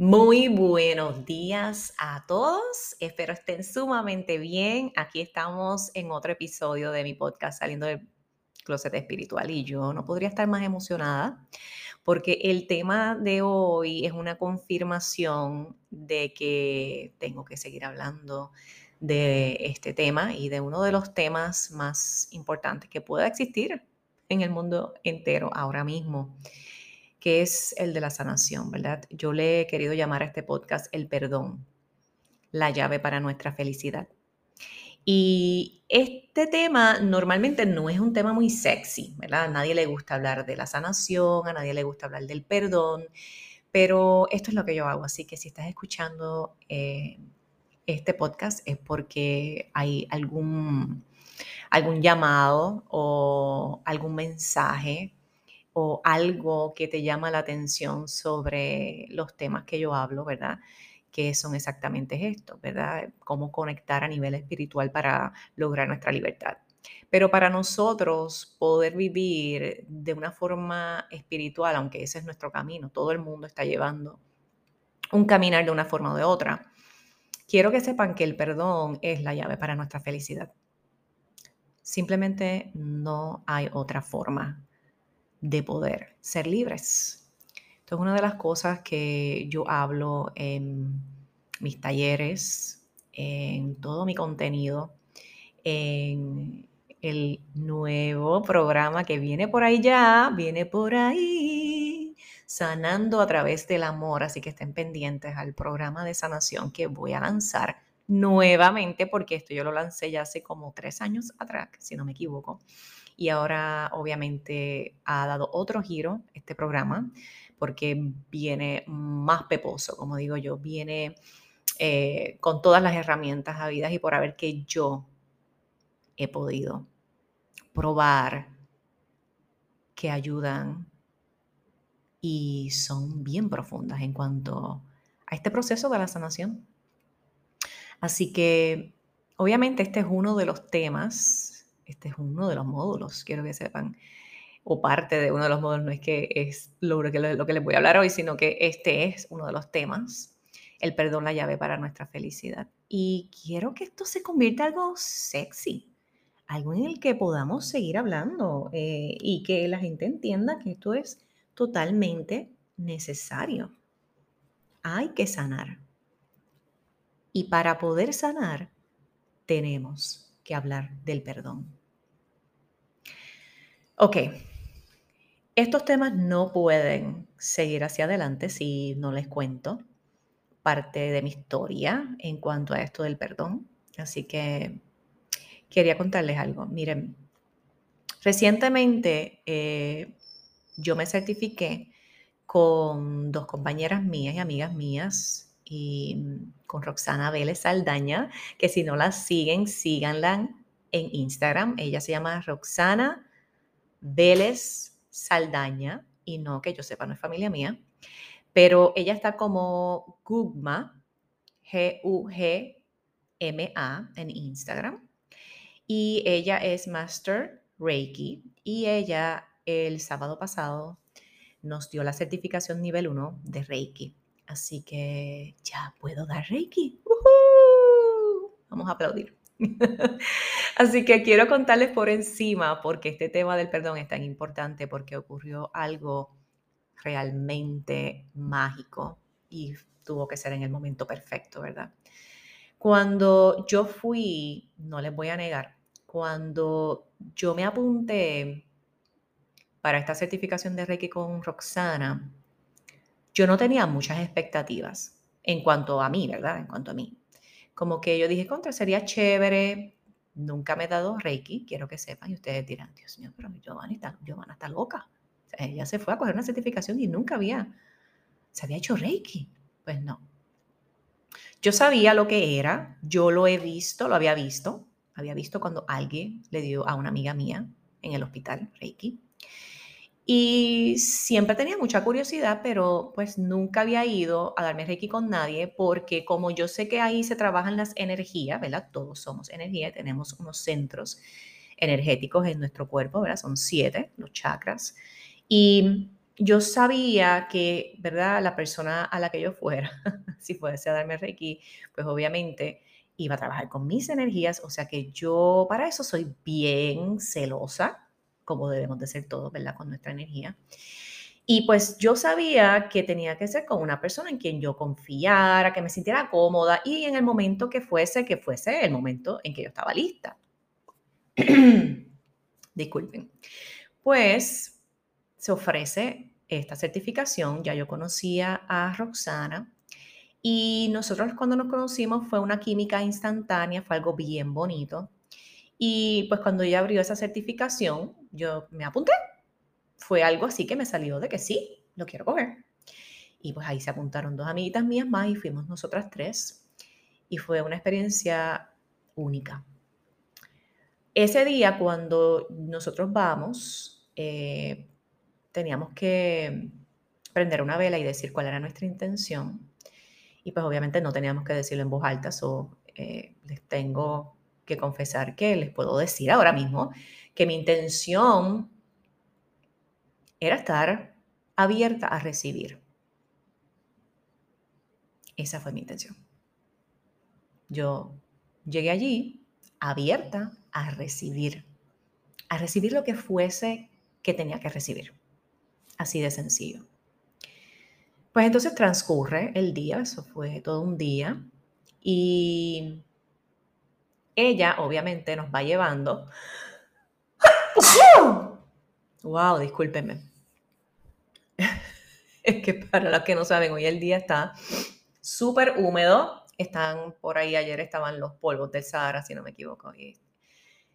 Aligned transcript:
Muy 0.00 0.48
buenos 0.48 1.26
días 1.26 1.92
a 1.98 2.24
todos. 2.26 2.96
Espero 3.00 3.34
estén 3.34 3.62
sumamente 3.62 4.38
bien. 4.38 4.92
Aquí 4.96 5.20
estamos 5.20 5.90
en 5.92 6.10
otro 6.10 6.32
episodio 6.32 6.90
de 6.90 7.04
mi 7.04 7.12
podcast 7.12 7.58
Saliendo 7.58 7.84
del 7.84 8.08
Closet 8.64 8.94
Espiritual 8.94 9.50
y 9.50 9.62
yo 9.62 9.92
no 9.92 10.06
podría 10.06 10.30
estar 10.30 10.48
más 10.48 10.62
emocionada 10.62 11.46
porque 12.02 12.38
el 12.44 12.66
tema 12.66 13.14
de 13.14 13.42
hoy 13.42 14.06
es 14.06 14.12
una 14.12 14.38
confirmación 14.38 15.76
de 15.90 16.32
que 16.32 17.14
tengo 17.18 17.44
que 17.44 17.58
seguir 17.58 17.84
hablando 17.84 18.52
de 19.00 19.58
este 19.60 19.92
tema 19.92 20.34
y 20.34 20.48
de 20.48 20.62
uno 20.62 20.80
de 20.80 20.92
los 20.92 21.12
temas 21.12 21.72
más 21.72 22.28
importantes 22.30 22.88
que 22.88 23.02
pueda 23.02 23.26
existir 23.26 23.82
en 24.30 24.40
el 24.40 24.48
mundo 24.48 24.94
entero 25.04 25.50
ahora 25.52 25.84
mismo 25.84 26.34
que 27.20 27.42
es 27.42 27.74
el 27.78 27.92
de 27.92 28.00
la 28.00 28.10
sanación, 28.10 28.70
¿verdad? 28.70 29.04
Yo 29.10 29.32
le 29.32 29.60
he 29.60 29.66
querido 29.66 29.92
llamar 29.92 30.22
a 30.22 30.26
este 30.26 30.42
podcast 30.42 30.86
el 30.92 31.06
perdón, 31.06 31.66
la 32.50 32.70
llave 32.70 32.98
para 32.98 33.20
nuestra 33.20 33.52
felicidad. 33.52 34.08
Y 35.04 35.82
este 35.88 36.46
tema 36.46 36.98
normalmente 37.00 37.66
no 37.66 37.88
es 37.90 38.00
un 38.00 38.12
tema 38.12 38.32
muy 38.32 38.50
sexy, 38.50 39.14
¿verdad? 39.18 39.44
A 39.44 39.48
nadie 39.48 39.74
le 39.74 39.86
gusta 39.86 40.14
hablar 40.14 40.46
de 40.46 40.56
la 40.56 40.66
sanación, 40.66 41.46
a 41.46 41.52
nadie 41.52 41.74
le 41.74 41.82
gusta 41.82 42.06
hablar 42.06 42.26
del 42.26 42.42
perdón, 42.42 43.04
pero 43.70 44.26
esto 44.30 44.50
es 44.50 44.54
lo 44.54 44.64
que 44.64 44.74
yo 44.74 44.86
hago, 44.88 45.04
así 45.04 45.24
que 45.26 45.36
si 45.36 45.48
estás 45.48 45.66
escuchando 45.68 46.56
eh, 46.68 47.18
este 47.86 48.14
podcast 48.14 48.60
es 48.66 48.78
porque 48.78 49.70
hay 49.74 50.06
algún, 50.10 51.04
algún 51.70 52.02
llamado 52.02 52.84
o 52.88 53.82
algún 53.84 54.14
mensaje 54.14 55.14
o 55.72 56.00
algo 56.04 56.74
que 56.74 56.88
te 56.88 57.02
llama 57.02 57.30
la 57.30 57.38
atención 57.38 58.08
sobre 58.08 59.06
los 59.10 59.36
temas 59.36 59.64
que 59.64 59.78
yo 59.78 59.94
hablo, 59.94 60.24
¿verdad? 60.24 60.58
Que 61.10 61.34
son 61.34 61.54
exactamente 61.54 62.28
esto, 62.28 62.58
¿verdad? 62.62 63.10
Cómo 63.20 63.52
conectar 63.52 64.04
a 64.04 64.08
nivel 64.08 64.34
espiritual 64.34 64.90
para 64.90 65.32
lograr 65.56 65.88
nuestra 65.88 66.12
libertad. 66.12 66.58
Pero 67.08 67.30
para 67.30 67.50
nosotros 67.50 68.56
poder 68.58 68.96
vivir 68.96 69.84
de 69.88 70.14
una 70.14 70.32
forma 70.32 71.06
espiritual, 71.10 71.76
aunque 71.76 72.02
ese 72.02 72.18
es 72.18 72.24
nuestro 72.24 72.50
camino, 72.50 72.90
todo 72.90 73.12
el 73.12 73.18
mundo 73.18 73.46
está 73.46 73.64
llevando 73.64 74.20
un 75.12 75.24
caminar 75.24 75.64
de 75.64 75.70
una 75.70 75.84
forma 75.84 76.12
o 76.12 76.16
de 76.16 76.24
otra. 76.24 76.72
Quiero 77.48 77.70
que 77.70 77.80
sepan 77.80 78.14
que 78.14 78.24
el 78.24 78.36
perdón 78.36 78.98
es 79.02 79.22
la 79.22 79.34
llave 79.34 79.56
para 79.56 79.74
nuestra 79.74 80.00
felicidad. 80.00 80.52
Simplemente 81.82 82.70
no 82.74 83.42
hay 83.46 83.68
otra 83.72 84.02
forma 84.02 84.64
de 85.40 85.62
poder 85.62 86.16
ser 86.20 86.46
libres. 86.46 87.30
Esto 87.78 87.96
es 87.96 88.00
una 88.00 88.14
de 88.14 88.22
las 88.22 88.34
cosas 88.34 88.80
que 88.80 89.46
yo 89.48 89.68
hablo 89.68 90.32
en 90.36 91.00
mis 91.60 91.80
talleres, 91.80 92.86
en 93.12 93.76
todo 93.80 94.06
mi 94.06 94.14
contenido, 94.14 94.94
en 95.64 96.68
el 97.02 97.40
nuevo 97.54 98.42
programa 98.42 99.04
que 99.04 99.18
viene 99.18 99.48
por 99.48 99.64
ahí 99.64 99.80
ya, 99.80 100.32
viene 100.34 100.66
por 100.66 100.94
ahí, 100.94 102.14
sanando 102.46 103.20
a 103.20 103.26
través 103.26 103.66
del 103.66 103.82
amor. 103.82 104.22
Así 104.22 104.40
que 104.40 104.50
estén 104.50 104.72
pendientes 104.72 105.36
al 105.36 105.54
programa 105.54 106.04
de 106.04 106.14
sanación 106.14 106.70
que 106.70 106.86
voy 106.86 107.12
a 107.14 107.20
lanzar 107.20 107.78
nuevamente, 108.10 109.06
porque 109.06 109.36
esto 109.36 109.54
yo 109.54 109.64
lo 109.64 109.72
lancé 109.72 110.10
ya 110.10 110.22
hace 110.22 110.42
como 110.42 110.72
tres 110.74 111.00
años 111.00 111.32
atrás, 111.38 111.68
si 111.78 111.96
no 111.96 112.04
me 112.04 112.12
equivoco 112.12 112.60
y 113.20 113.28
ahora 113.28 113.90
obviamente 113.92 114.96
ha 115.04 115.26
dado 115.26 115.50
otro 115.52 115.82
giro 115.82 116.22
este 116.32 116.54
programa 116.54 117.10
porque 117.58 117.94
viene 118.30 118.82
más 118.86 119.42
peposo, 119.42 119.94
como 119.94 120.16
digo 120.16 120.38
yo, 120.38 120.56
viene 120.56 121.16
eh, 121.78 122.38
con 122.40 122.62
todas 122.62 122.82
las 122.82 122.94
herramientas 122.94 123.60
habidas 123.60 123.92
y 123.92 123.98
por 123.98 124.14
haber 124.14 124.36
que 124.36 124.62
yo 124.64 125.04
he 126.16 126.28
podido 126.28 126.86
probar 127.74 128.48
que 129.94 130.10
ayudan 130.10 130.86
y 132.22 132.70
son 132.70 133.22
bien 133.22 133.50
profundas 133.50 134.00
en 134.00 134.14
cuanto 134.14 134.82
a 135.26 135.34
este 135.34 135.50
proceso 135.50 135.90
de 135.90 135.98
la 135.98 136.08
sanación. 136.08 136.66
Así 138.00 138.32
que 138.32 138.94
obviamente 139.36 139.82
este 139.82 140.00
es 140.00 140.06
uno 140.08 140.36
de 140.36 140.46
los 140.46 140.70
temas 140.70 141.60
este 141.90 142.08
es 142.08 142.14
uno 142.18 142.48
de 142.48 142.54
los 142.54 142.64
módulos, 142.64 143.24
quiero 143.24 143.42
que 143.42 143.52
sepan, 143.52 143.96
o 144.62 144.80
parte 144.80 145.20
de 145.20 145.32
uno 145.32 145.42
de 145.42 145.48
los 145.48 145.60
módulos, 145.60 145.84
no 145.86 145.90
es 145.90 146.00
que 146.00 146.28
es 146.34 146.72
lo 146.80 147.02
que, 147.02 147.18
lo 147.18 147.46
que 147.46 147.52
les 147.52 147.64
voy 147.64 147.74
a 147.74 147.78
hablar 147.78 147.98
hoy, 147.98 148.10
sino 148.10 148.36
que 148.36 148.58
este 148.60 149.04
es 149.04 149.26
uno 149.30 149.46
de 149.46 149.52
los 149.52 149.70
temas, 149.70 150.36
el 150.80 150.94
perdón, 150.94 151.24
la 151.24 151.32
llave 151.32 151.58
para 151.58 151.76
nuestra 151.76 152.06
felicidad. 152.06 152.68
Y 152.88 153.28
quiero 153.44 153.74
que 153.74 153.84
esto 153.84 154.04
se 154.04 154.22
convierta 154.22 154.66
en 154.66 154.74
algo 154.74 154.94
sexy, 154.96 155.92
algo 156.46 156.74
en 156.74 156.84
el 156.84 157.00
que 157.00 157.14
podamos 157.14 157.68
seguir 157.68 157.98
hablando 157.98 158.70
eh, 158.72 159.16
y 159.20 159.42
que 159.42 159.66
la 159.68 159.78
gente 159.78 160.06
entienda 160.06 160.58
que 160.58 160.72
esto 160.72 160.94
es 160.94 161.18
totalmente 161.54 162.50
necesario. 162.76 163.72
Hay 164.82 165.10
que 165.10 165.26
sanar. 165.26 165.78
Y 167.32 167.44
para 167.44 167.78
poder 167.78 168.12
sanar, 168.12 168.70
tenemos 169.46 170.32
que 170.44 170.54
hablar 170.54 170.90
del 171.04 171.22
perdón. 171.22 171.66
Ok, 173.96 174.16
estos 175.54 175.84
temas 175.84 176.14
no 176.14 176.52
pueden 176.52 177.28
seguir 177.36 177.84
hacia 177.84 178.06
adelante 178.06 178.48
si 178.48 178.94
no 178.96 179.12
les 179.12 179.28
cuento 179.28 179.80
parte 180.62 181.10
de 181.10 181.22
mi 181.22 181.30
historia 181.30 182.14
en 182.18 182.38
cuanto 182.38 182.74
a 182.74 182.82
esto 182.82 183.02
del 183.02 183.18
perdón. 183.18 183.68
Así 183.98 184.24
que 184.24 184.80
quería 185.68 185.98
contarles 185.98 186.38
algo. 186.38 186.66
Miren, 186.66 187.16
recientemente 188.22 189.42
eh, 189.46 190.14
yo 190.76 190.96
me 190.96 191.06
certifiqué 191.06 191.92
con 192.46 193.30
dos 193.32 193.46
compañeras 193.46 194.02
mías 194.02 194.34
y 194.34 194.38
amigas 194.38 194.74
mías 194.74 195.49
y 195.70 196.20
con 196.66 196.82
Roxana 196.82 197.30
Vélez 197.30 197.60
Saldaña, 197.60 198.28
que 198.58 198.68
si 198.68 198.82
no 198.82 198.96
la 198.96 199.12
siguen, 199.12 199.68
síganla 199.68 200.50
en 200.90 201.14
Instagram. 201.14 201.76
Ella 201.78 202.00
se 202.00 202.10
llama 202.10 202.40
Roxana 202.42 203.30
Vélez 204.00 204.98
Saldaña, 205.10 206.04
y 206.24 206.38
no 206.38 206.60
que 206.60 206.74
yo 206.74 206.82
sepa, 206.82 207.06
no 207.06 207.14
es 207.14 207.20
familia 207.20 207.50
mía, 207.50 207.80
pero 208.52 208.92
ella 208.96 209.12
está 209.12 209.36
como 209.36 210.20
Gugma, 210.24 211.00
G-U-G-M-A 211.70 212.80
en 214.16 214.30
Instagram, 214.30 215.08
y 215.86 216.24
ella 216.26 216.56
es 216.56 216.88
Master 216.88 217.62
Reiki, 217.78 218.42
y 218.64 218.86
ella 218.86 219.46
el 219.66 220.00
sábado 220.00 220.36
pasado 220.36 220.98
nos 221.62 221.90
dio 221.90 222.02
la 222.02 222.12
certificación 222.12 222.82
nivel 222.82 223.06
1 223.06 223.38
de 223.44 223.62
Reiki. 223.62 224.16
Así 224.50 224.82
que 224.82 225.54
ya 225.62 225.94
puedo 226.00 226.26
dar 226.26 226.44
Reiki. 226.48 227.00
Vamos 228.68 228.88
a 228.88 228.92
aplaudir. 228.92 229.38
Así 230.76 231.04
que 231.04 231.22
quiero 231.22 231.46
contarles 231.46 231.90
por 231.90 232.08
encima 232.08 232.82
porque 232.82 233.10
este 233.10 233.28
tema 233.28 233.56
del 233.56 233.70
perdón 233.70 233.98
es 233.98 234.08
tan 234.08 234.24
importante 234.24 234.88
porque 234.88 235.16
ocurrió 235.16 235.70
algo 235.72 236.36
realmente 236.96 238.26
mágico 238.34 239.20
y 239.48 239.74
tuvo 240.04 240.26
que 240.26 240.36
ser 240.36 240.52
en 240.52 240.64
el 240.64 240.70
momento 240.70 241.06
perfecto, 241.06 241.60
¿verdad? 241.60 241.94
Cuando 242.76 243.64
yo 243.68 243.84
fui, 243.84 244.72
no 244.78 245.00
les 245.00 245.14
voy 245.14 245.28
a 245.28 245.36
negar, 245.36 245.76
cuando 246.06 247.12
yo 247.36 247.54
me 247.54 247.64
apunté 247.64 248.66
para 249.80 249.98
esta 249.98 250.16
certificación 250.16 250.74
de 250.74 250.86
Reiki 250.86 251.08
con 251.08 251.40
Roxana, 251.40 252.32
yo 253.34 253.46
no 253.46 253.56
tenía 253.56 253.86
muchas 253.86 254.20
expectativas 254.20 255.16
en 255.42 255.62
cuanto 255.62 256.00
a 256.00 256.08
mí, 256.08 256.28
¿verdad? 256.28 256.58
En 256.58 256.66
cuanto 256.66 256.90
a 256.90 256.94
mí. 256.94 257.16
Como 257.74 258.00
que 258.00 258.18
yo 258.18 258.28
dije, 258.28 258.46
contra, 258.46 258.72
sería 258.72 259.04
chévere 259.04 259.96
Nunca 260.34 260.76
me 260.76 260.84
he 260.84 260.88
dado 260.88 261.18
Reiki, 261.18 261.66
quiero 261.66 261.88
que 261.88 261.98
sepan, 261.98 262.30
y 262.30 262.34
ustedes 262.34 262.66
dirán, 262.66 262.94
Dios 262.94 263.18
mío, 263.18 263.32
pero 263.36 263.50
Giovanna 263.60 263.92
está, 263.92 264.16
Giovanna 264.24 264.54
está 264.54 264.68
loca. 264.68 265.08
ella 265.52 265.84
se 265.86 265.98
fue 265.98 266.14
a 266.14 266.18
coger 266.18 266.34
una 266.34 266.44
certificación 266.44 267.00
y 267.00 267.08
nunca 267.08 267.34
había, 267.34 267.74
se 268.52 268.64
había 268.64 268.76
hecho 268.76 268.96
Reiki. 268.96 269.50
Pues 269.84 270.00
no. 270.02 270.20
Yo 271.60 271.72
sabía 271.72 272.14
lo 272.14 272.28
que 272.28 272.58
era, 272.58 272.98
yo 273.02 273.30
lo 273.30 273.46
he 273.46 273.58
visto, 273.58 274.08
lo 274.08 274.14
había 274.14 274.34
visto, 274.34 274.86
había 275.14 275.34
visto 275.34 275.60
cuando 275.60 275.84
alguien 275.88 276.42
le 276.50 276.62
dio 276.62 276.88
a 276.88 276.94
una 276.94 277.08
amiga 277.08 277.34
mía 277.34 277.66
en 278.00 278.12
el 278.12 278.22
hospital 278.22 278.70
Reiki. 278.80 279.20
Y 280.32 280.96
siempre 280.98 281.56
tenía 281.56 281.76
mucha 281.76 282.04
curiosidad, 282.04 282.60
pero 282.62 283.10
pues 283.16 283.36
nunca 283.36 283.80
había 283.80 284.06
ido 284.06 284.54
a 284.56 284.62
darme 284.62 284.84
Reiki 284.84 285.08
con 285.08 285.28
nadie 285.28 285.66
porque 285.66 286.24
como 286.24 286.52
yo 286.52 286.68
sé 286.68 286.86
que 286.86 287.00
ahí 287.00 287.24
se 287.24 287.34
trabajan 287.34 287.76
las 287.76 287.92
energías, 287.96 288.60
¿verdad? 288.60 288.90
Todos 288.92 289.18
somos 289.18 289.50
energía, 289.50 289.92
tenemos 289.92 290.34
unos 290.34 290.58
centros 290.58 291.20
energéticos 291.76 292.46
en 292.46 292.60
nuestro 292.60 292.88
cuerpo, 292.88 293.22
¿verdad? 293.22 293.38
Son 293.38 293.56
siete 293.56 294.12
los 294.18 294.32
chakras. 294.32 294.94
Y 295.48 296.10
yo 296.36 296.60
sabía 296.60 297.48
que, 297.50 297.96
¿verdad? 297.98 298.40
La 298.40 298.54
persona 298.54 299.06
a 299.06 299.18
la 299.18 299.30
que 299.30 299.40
yo 299.40 299.50
fuera, 299.50 299.90
si 300.38 300.54
fuese 300.54 300.90
a 300.90 300.92
darme 300.92 301.16
Reiki, 301.16 301.60
pues 301.92 302.06
obviamente 302.06 302.84
iba 303.16 303.34
a 303.34 303.38
trabajar 303.38 303.68
con 303.68 303.84
mis 303.84 304.08
energías, 304.08 304.62
o 304.62 304.70
sea 304.70 304.86
que 304.86 305.10
yo 305.10 305.66
para 305.68 305.88
eso 305.88 306.04
soy 306.04 306.32
bien 306.44 307.18
celosa, 307.18 308.09
como 308.50 308.68
debemos 308.68 308.98
de 308.98 309.06
ser 309.06 309.28
todos, 309.28 309.52
¿verdad? 309.52 309.76
Con 309.76 309.88
nuestra 309.88 310.10
energía. 310.10 310.56
Y 311.46 311.66
pues 311.66 311.96
yo 311.98 312.16
sabía 312.16 312.88
que 312.88 313.04
tenía 313.04 313.38
que 313.38 313.46
ser 313.46 313.64
con 313.64 313.80
una 313.80 314.00
persona 314.00 314.28
en 314.28 314.38
quien 314.38 314.60
yo 314.60 314.76
confiara, 314.76 315.72
que 315.72 315.80
me 315.80 315.88
sintiera 315.88 316.28
cómoda 316.28 316.80
y 316.84 317.04
en 317.04 317.14
el 317.14 317.22
momento 317.22 317.70
que 317.70 317.80
fuese, 317.80 318.24
que 318.24 318.36
fuese 318.36 318.84
el 318.84 318.90
momento 318.90 319.38
en 319.44 319.54
que 319.54 319.62
yo 319.62 319.68
estaba 319.68 319.94
lista. 319.94 320.36
Disculpen. 322.74 323.30
Pues 324.02 324.80
se 325.36 325.52
ofrece 325.52 326.32
esta 326.48 326.74
certificación, 326.74 327.62
ya 327.62 327.74
yo 327.74 327.86
conocía 327.86 328.62
a 328.66 328.92
Roxana 328.96 329.72
y 330.42 330.88
nosotros 330.92 331.32
cuando 331.36 331.54
nos 331.54 331.68
conocimos 331.68 332.26
fue 332.28 332.40
una 332.40 332.58
química 332.58 333.02
instantánea, 333.02 333.82
fue 333.82 333.96
algo 333.96 334.14
bien 334.14 334.52
bonito. 334.52 335.10
Y 335.82 336.26
pues 336.28 336.42
cuando 336.42 336.62
ella 336.62 336.80
abrió 336.80 337.00
esa 337.00 337.16
certificación, 337.16 338.14
yo 338.32 338.68
me 338.70 338.84
apunté. 338.84 339.12
Fue 339.96 340.22
algo 340.22 340.44
así 340.44 340.66
que 340.66 340.76
me 340.76 340.84
salió 340.84 341.20
de 341.20 341.30
que 341.30 341.38
sí, 341.38 341.82
lo 341.96 342.04
quiero 342.04 342.26
coger. 342.26 342.66
Y 343.40 343.54
pues 343.54 343.66
ahí 343.66 343.80
se 343.80 343.88
apuntaron 343.88 344.36
dos 344.36 344.46
amiguitas 344.46 344.84
mías 344.84 345.08
más 345.08 345.28
y 345.28 345.36
fuimos 345.36 345.66
nosotras 345.68 346.10
tres. 346.10 346.68
Y 347.30 347.38
fue 347.38 347.62
una 347.62 347.76
experiencia 347.76 348.74
única. 349.14 349.64
Ese 351.14 351.46
día 351.46 351.78
cuando 351.78 352.48
nosotros 352.50 353.10
vamos, 353.10 354.06
eh, 354.16 354.86
teníamos 355.50 355.94
que 355.94 356.68
prender 357.32 357.62
una 357.62 357.78
vela 357.78 357.98
y 357.98 358.04
decir 358.04 358.34
cuál 358.34 358.48
era 358.48 358.60
nuestra 358.60 358.84
intención. 358.84 359.72
Y 360.44 360.52
pues 360.52 360.62
obviamente 360.62 361.00
no 361.00 361.10
teníamos 361.10 361.42
que 361.42 361.54
decirlo 361.54 361.84
en 361.84 361.88
voz 361.88 362.04
alta, 362.04 362.32
so, 362.32 362.76
eh, 362.94 363.36
les 363.46 363.62
tengo 363.62 364.39
que 364.70 364.76
confesar 364.76 365.34
que 365.34 365.56
les 365.56 365.70
puedo 365.70 365.98
decir 365.98 366.30
ahora 366.30 366.52
mismo 366.52 366.92
que 367.34 367.44
mi 367.44 367.56
intención 367.56 368.70
era 370.38 370.54
estar 370.54 371.16
abierta 371.56 372.06
a 372.06 372.20
recibir. 372.20 372.80
Esa 375.36 375.58
fue 375.58 375.72
mi 375.72 375.80
intención. 375.80 376.16
Yo 377.68 378.14
llegué 378.64 378.90
allí 378.90 379.44
abierta 379.80 380.52
a 380.70 380.90
recibir, 380.90 381.64
a 382.48 382.58
recibir 382.58 382.92
lo 382.92 383.02
que 383.02 383.14
fuese 383.14 383.90
que 384.22 384.34
tenía 384.34 384.60
que 384.60 384.68
recibir. 384.68 385.14
Así 385.98 386.20
de 386.20 386.30
sencillo. 386.30 386.86
Pues 388.32 388.46
entonces 388.46 388.74
transcurre 388.76 389.50
el 389.56 389.74
día, 389.74 389.98
eso 389.98 390.22
fue 390.22 390.60
todo 390.60 390.82
un 390.82 390.96
día, 390.96 391.42
y 392.00 393.02
ella 394.36 394.76
obviamente 394.78 395.36
nos 395.36 395.52
va 395.54 395.62
llevando. 395.62 396.26
Wow, 399.22 399.58
discúlpenme. 399.58 400.20
Es 402.42 402.64
que 402.64 402.72
para 402.72 403.10
los 403.10 403.20
que 403.20 403.34
no 403.34 403.44
saben, 403.44 403.70
hoy 403.70 403.84
el 403.84 404.00
día 404.00 404.16
está 404.16 404.54
súper 405.20 405.74
húmedo. 405.76 406.42
Están 406.56 407.14
por 407.20 407.36
ahí, 407.36 407.54
ayer 407.54 407.80
estaban 407.80 408.18
los 408.18 408.32
polvos 408.32 408.72
del 408.72 408.82
Sahara, 408.82 409.22
si 409.22 409.34
no 409.34 409.42
me 409.42 409.50
equivoco. 409.50 409.92
Y, 409.94 410.18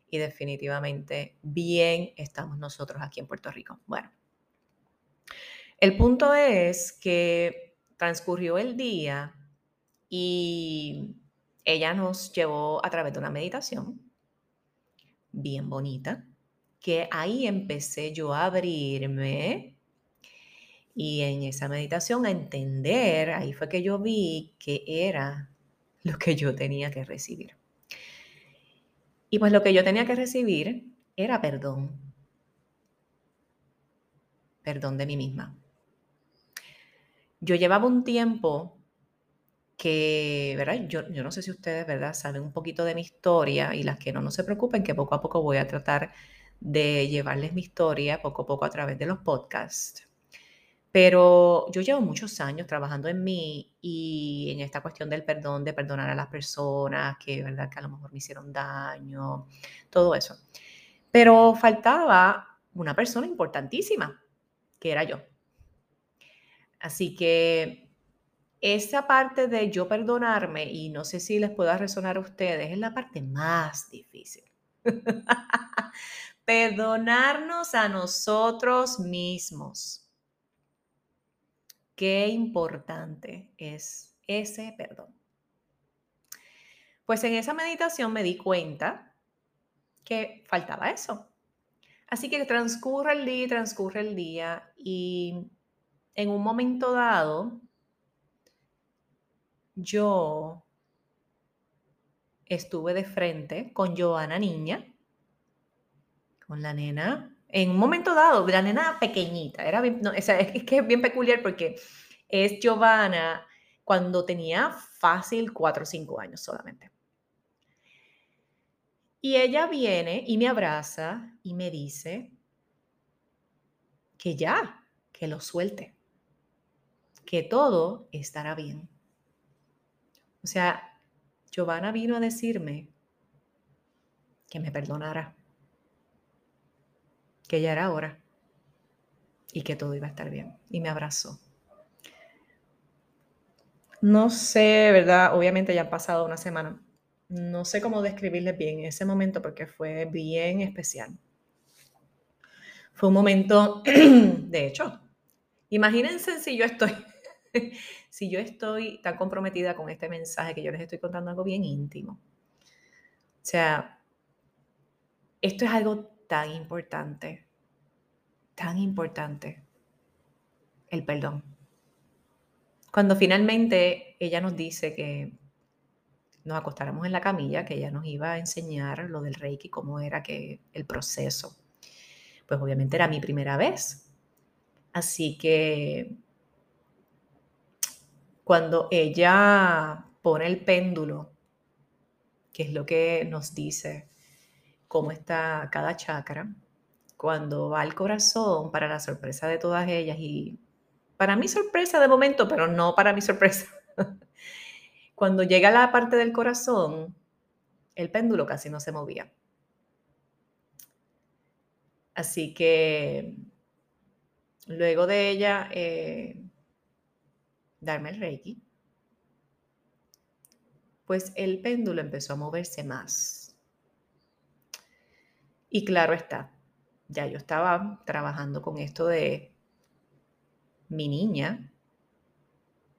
y 0.10 0.18
definitivamente 0.18 1.38
bien 1.44 2.14
estamos 2.18 2.58
nosotros 2.58 3.00
aquí 3.04 3.20
en 3.20 3.28
Puerto 3.28 3.52
Rico. 3.52 3.80
Bueno, 3.86 4.12
el 5.80 5.96
punto 5.98 6.34
es 6.34 6.94
que 6.94 7.78
transcurrió 7.98 8.58
el 8.58 8.76
día 8.76 9.36
y 10.10 11.16
ella 11.65 11.94
nos 11.94 12.31
llevó 12.31 12.85
a 12.85 12.89
través 12.89 13.13
de 13.13 13.19
una 13.19 13.29
meditación 13.29 14.01
bien 15.31 15.69
bonita, 15.69 16.25
que 16.79 17.09
ahí 17.12 17.47
empecé 17.47 18.13
yo 18.13 18.33
a 18.33 18.45
abrirme 18.45 19.75
y 20.95 21.21
en 21.21 21.44
esa 21.44 21.67
meditación 21.67 22.25
a 22.25 22.31
entender, 22.31 23.31
ahí 23.31 23.51
fue 23.51 23.67
que 23.67 23.83
yo 23.83 24.00
vi 24.00 24.53
que 24.57 24.83
era 24.88 25.50
lo 26.03 26.17
que 26.17 26.35
yo 26.35 26.56
tenía 26.56 26.89
que 26.91 27.03
recibir. 27.03 27.57
Y 29.29 29.39
pues 29.39 29.51
lo 29.51 29.62
que 29.62 29.73
yo 29.73 29.83
tenía 29.83 30.06
que 30.06 30.15
recibir 30.15 30.85
era 31.17 31.41
perdón. 31.41 32.00
Perdón 34.63 34.97
de 34.97 35.06
mí 35.06 35.17
misma 35.17 35.57
yo 37.45 37.56
llevaba 37.56 37.85
un 37.85 38.03
tiempo 38.03 38.77
que, 39.77 40.56
¿verdad? 40.57 40.88
Yo, 40.88 41.10
yo 41.10 41.24
no 41.24 41.31
sé 41.31 41.42
si 41.42 41.51
ustedes, 41.51 41.86
¿verdad? 41.88 42.13
Saben 42.13 42.42
un 42.42 42.51
poquito 42.51 42.86
de 42.86 42.95
mi 42.95 43.01
historia 43.01 43.75
y 43.75 43.83
las 43.83 43.98
que 43.98 44.13
no, 44.13 44.22
no 44.22 44.31
se 44.31 44.44
preocupen, 44.44 44.83
que 44.83 44.95
poco 44.95 45.16
a 45.16 45.22
poco 45.22 45.42
voy 45.42 45.57
a 45.57 45.68
tratar 45.68 46.12
de 46.60 47.07
llevarles 47.07 47.54
mi 47.54 47.62
historia 47.62 48.22
poco 48.22 48.44
a 48.44 48.45
poco 48.45 48.66
a 48.66 48.69
través 48.69 48.98
de 48.98 49.06
los 49.06 49.19
podcasts. 49.19 50.07
Pero 50.92 51.69
yo 51.72 51.81
llevo 51.81 52.00
muchos 52.00 52.39
años 52.39 52.68
trabajando 52.68 53.10
en 53.10 53.22
mí 53.22 53.69
y 53.81 54.50
en 54.51 54.62
esta 54.62 54.81
cuestión 54.81 55.10
del 55.10 55.25
perdón, 55.25 55.66
de 55.66 55.74
perdonar 55.74 56.10
a 56.10 56.16
las 56.16 56.27
personas 56.27 57.18
que, 57.18 57.44
¿verdad? 57.44 57.69
que 57.69 57.80
a 57.80 57.81
lo 57.81 57.89
mejor 57.89 58.12
me 58.13 58.19
hicieron 58.19 58.54
daño, 58.54 59.45
todo 59.89 60.16
eso. 60.16 60.38
Pero 61.12 61.54
faltaba 61.54 62.60
una 62.75 62.95
persona 62.95 63.27
importantísima, 63.27 64.22
que 64.80 64.92
era 64.92 65.04
yo. 65.04 65.22
Así 66.80 67.13
que 67.16 67.85
esa 68.73 69.06
parte 69.06 69.47
de 69.47 69.69
yo 69.69 69.88
perdonarme, 69.88 70.65
y 70.65 70.89
no 70.89 71.06
sé 71.06 71.19
si 71.19 71.38
les 71.38 71.51
pueda 71.51 71.77
resonar 71.77 72.17
a 72.17 72.21
ustedes, 72.21 72.71
es 72.71 72.79
la 72.79 72.95
parte 72.95 73.21
más 73.21 73.91
difícil. 73.91 74.44
Perdonarnos 76.45 77.75
a 77.75 77.88
nosotros 77.89 79.00
mismos. 79.00 80.09
Qué 81.95 82.27
importante 82.27 83.51
es 83.57 84.15
ese 84.25 84.73
perdón. 84.75 85.15
Pues 87.06 87.23
en 87.23 87.35
esa 87.35 87.53
meditación 87.53 88.12
me 88.13 88.23
di 88.23 88.35
cuenta 88.35 89.15
que 90.03 90.43
faltaba 90.48 90.89
eso. 90.89 91.27
Así 92.07 92.31
que 92.31 92.43
transcurre 92.45 93.13
el 93.13 93.25
día, 93.25 93.48
transcurre 93.48 94.01
el 94.01 94.15
día 94.15 94.74
y 94.75 95.51
en 96.15 96.29
un 96.29 96.41
momento 96.41 96.93
dado, 96.93 97.62
yo 99.75 100.65
estuve 102.46 102.94
de 102.94 103.05
frente 103.05 103.74
con 103.74 103.96
Joana 103.96 104.39
niña, 104.39 104.86
con 106.46 106.62
la 106.62 106.74
nena, 106.74 107.36
en 107.48 107.72
un 107.72 107.77
momento 107.77 108.13
dado, 108.13 108.48
la 108.48 108.62
nena 108.62 108.98
pequeñita, 109.00 109.63
era 109.65 109.84
es, 109.86 110.63
que 110.63 110.77
es 110.77 110.88
bien 110.88 111.01
peculiar 111.01 111.41
porque 111.41 111.75
es 112.27 112.60
Giovanna 112.60 113.46
cuando 113.84 114.25
tenía 114.25 114.72
fácil 114.72 115.53
4 115.53 115.84
o 115.84 115.86
5 115.86 116.20
años 116.20 116.41
solamente. 116.41 116.91
Y 119.22 119.38
ella 119.38 119.67
viene 119.67 120.24
y 120.27 120.38
me 120.38 120.48
abraza 120.48 121.34
y 121.41 121.53
me 121.53 121.72
dice 121.72 122.32
que 124.17 124.36
ya, 124.36 124.84
que 125.12 125.27
lo 125.27 125.39
suelte 125.39 125.96
que 127.25 127.44
todo 127.44 128.08
estará 128.12 128.55
bien. 128.55 128.88
O 130.46 130.48
sea, 130.48 131.00
Giovanna 131.50 131.92
vino 131.92 132.16
a 132.16 132.20
decirme 132.20 132.88
que 134.48 134.60
me 134.60 134.70
perdonara, 134.70 135.36
que 137.48 137.62
ya 137.62 137.72
era 137.72 137.92
hora 137.92 138.22
y 139.54 139.64
que 139.64 139.75
todo 139.75 139.96
iba 139.96 140.06
a 140.06 140.12
estar 140.12 140.30
bien. 140.30 140.56
Y 140.70 140.82
me 140.82 140.90
abrazó. 140.90 141.40
No 144.02 144.30
sé, 144.30 144.92
¿verdad? 144.92 145.36
Obviamente 145.36 145.74
ya 145.74 145.82
han 145.82 145.90
pasado 145.90 146.24
una 146.24 146.38
semana. 146.38 146.80
No 147.28 147.66
sé 147.66 147.82
cómo 147.82 148.04
describirles 148.04 148.56
bien 148.56 148.82
ese 148.82 149.04
momento 149.04 149.42
porque 149.42 149.66
fue 149.66 150.06
bien 150.06 150.62
especial. 150.62 151.18
Fue 152.94 153.10
un 153.10 153.16
momento, 153.16 153.82
de 153.84 154.68
hecho, 154.68 155.02
imagínense 155.70 156.40
si 156.40 156.56
yo 156.56 156.66
estoy 156.66 156.96
si 158.09 158.29
yo 158.29 158.39
estoy 158.39 159.00
tan 159.01 159.17
comprometida 159.17 159.75
con 159.75 159.89
este 159.89 160.09
mensaje 160.09 160.55
que 160.55 160.63
yo 160.63 160.71
les 160.71 160.81
estoy 160.81 161.00
contando 161.00 161.29
algo 161.29 161.43
bien 161.43 161.63
íntimo. 161.63 162.13
O 162.13 163.47
sea, 163.47 164.00
esto 165.41 165.65
es 165.65 165.71
algo 165.71 166.05
tan 166.27 166.51
importante, 166.51 167.45
tan 168.55 168.77
importante, 168.77 169.63
el 170.89 171.05
perdón. 171.05 171.43
Cuando 172.91 173.15
finalmente 173.15 174.15
ella 174.19 174.41
nos 174.41 174.55
dice 174.55 174.93
que 174.93 175.33
nos 176.45 176.57
acostáramos 176.57 177.05
en 177.05 177.12
la 177.12 177.21
camilla, 177.21 177.65
que 177.65 177.75
ella 177.75 177.91
nos 177.91 178.05
iba 178.05 178.33
a 178.33 178.38
enseñar 178.38 179.09
lo 179.09 179.21
del 179.21 179.33
Reiki, 179.33 179.69
cómo 179.69 180.00
era 180.00 180.24
que 180.24 180.62
el 180.74 180.85
proceso. 180.85 181.57
Pues 182.47 182.62
obviamente 182.62 182.95
era 182.95 183.07
mi 183.07 183.19
primera 183.19 183.57
vez. 183.57 184.09
Así 184.93 185.38
que 185.38 186.15
cuando 188.46 188.88
ella 188.92 190.06
pone 190.22 190.46
el 190.46 190.64
péndulo, 190.64 191.32
que 192.54 192.62
es 192.62 192.74
lo 192.74 192.86
que 192.86 193.28
nos 193.28 193.56
dice 193.56 194.08
cómo 194.88 195.12
está 195.12 195.68
cada 195.72 195.98
chakra, 195.98 196.48
cuando 197.18 197.70
va 197.70 197.82
al 197.82 197.96
corazón, 197.96 198.72
para 198.72 198.88
la 198.88 199.00
sorpresa 199.00 199.48
de 199.48 199.58
todas 199.58 199.90
ellas 199.90 200.18
y 200.20 200.60
para 201.18 201.36
mi 201.36 201.48
sorpresa 201.48 202.00
de 202.00 202.08
momento, 202.08 202.48
pero 202.48 202.68
no 202.68 202.94
para 202.94 203.14
mi 203.14 203.22
sorpresa, 203.22 203.66
cuando 205.16 205.42
llega 205.42 205.70
a 205.70 205.72
la 205.72 205.92
parte 205.92 206.16
del 206.16 206.32
corazón, 206.32 207.16
el 207.96 208.12
péndulo 208.12 208.46
casi 208.46 208.70
no 208.70 208.80
se 208.80 208.92
movía. 208.92 209.32
Así 212.14 212.54
que 212.54 213.36
luego 214.68 215.08
de 215.08 215.30
ella 215.30 215.68
eh, 215.72 216.45
darme 217.86 218.10
el 218.10 218.20
reiki, 218.20 218.62
pues 221.06 221.32
el 221.36 221.62
péndulo 221.62 222.01
empezó 222.01 222.34
a 222.34 222.38
moverse 222.38 222.84
más. 222.84 223.56
Y 225.70 225.86
claro 225.86 226.13
está, 226.13 226.51
ya 227.08 227.27
yo 227.27 227.38
estaba 227.38 228.01
trabajando 228.06 228.62
con 228.62 228.77
esto 228.77 229.08
de 229.08 229.54
mi 230.89 231.08
niña, 231.08 231.72